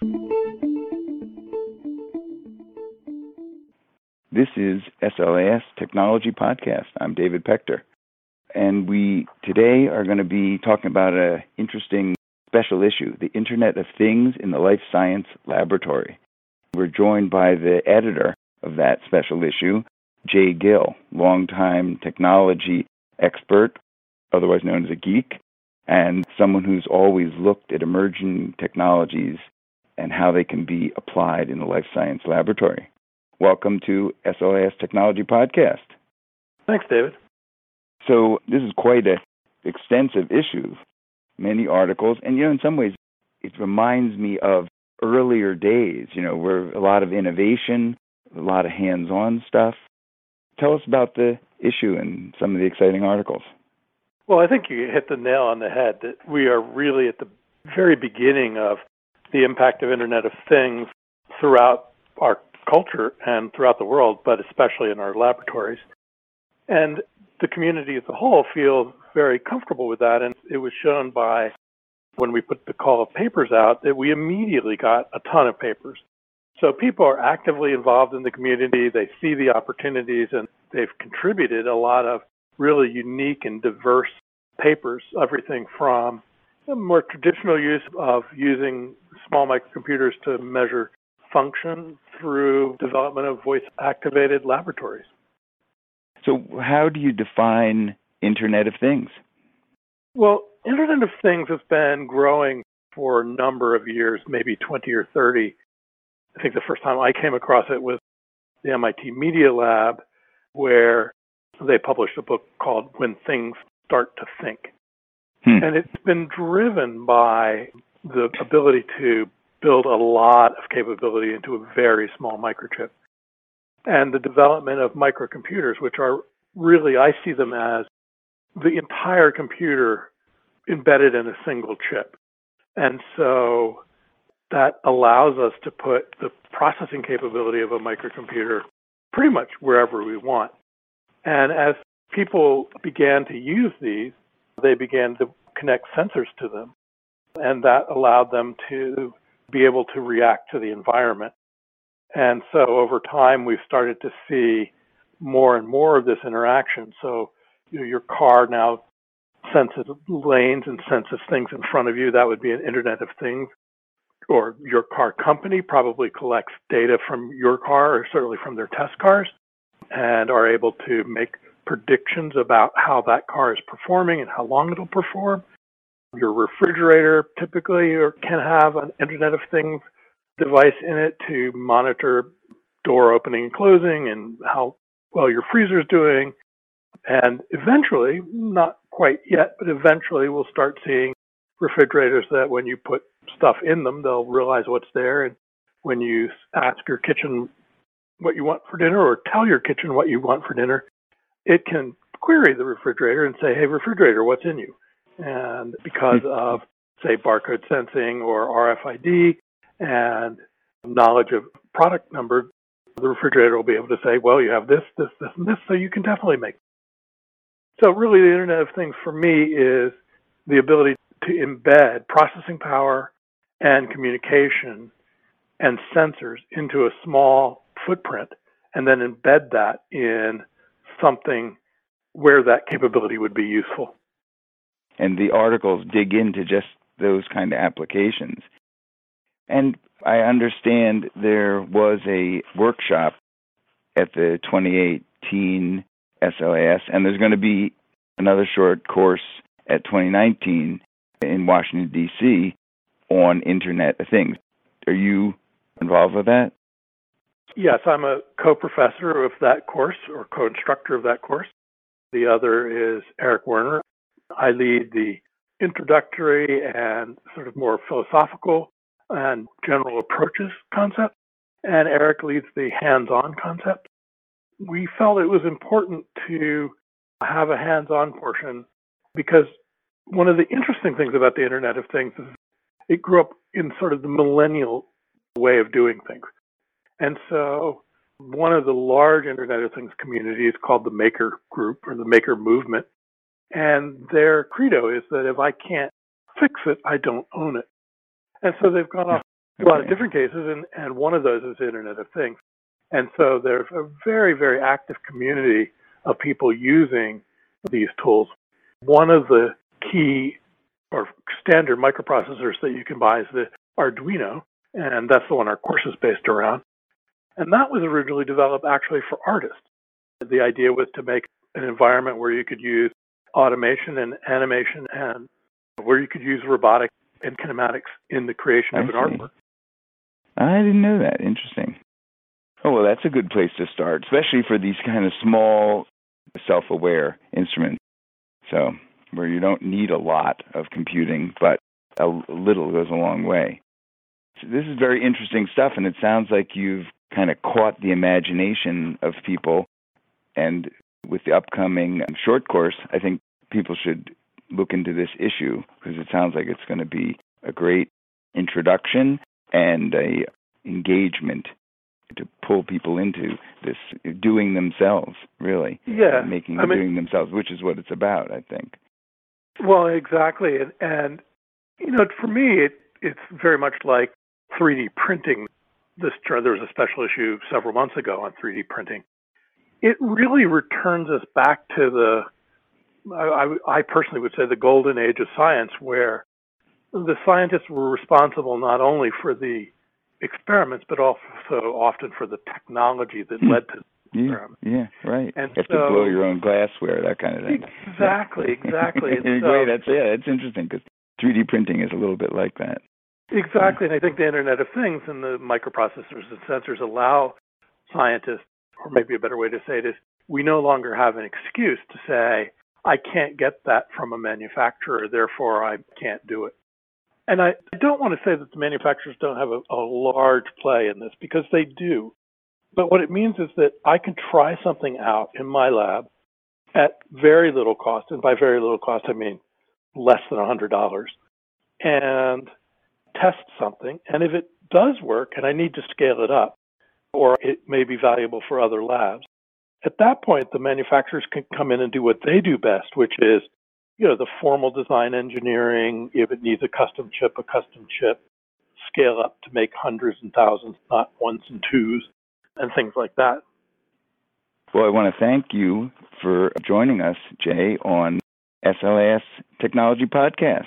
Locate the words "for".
102.94-103.22, 198.68-198.76, 200.44-200.54, 219.02-219.12, 319.08-319.18, 334.46-334.58, 372.20-372.26, 389.22-389.34, 392.16-392.26, 438.48-438.60, 456.20-456.52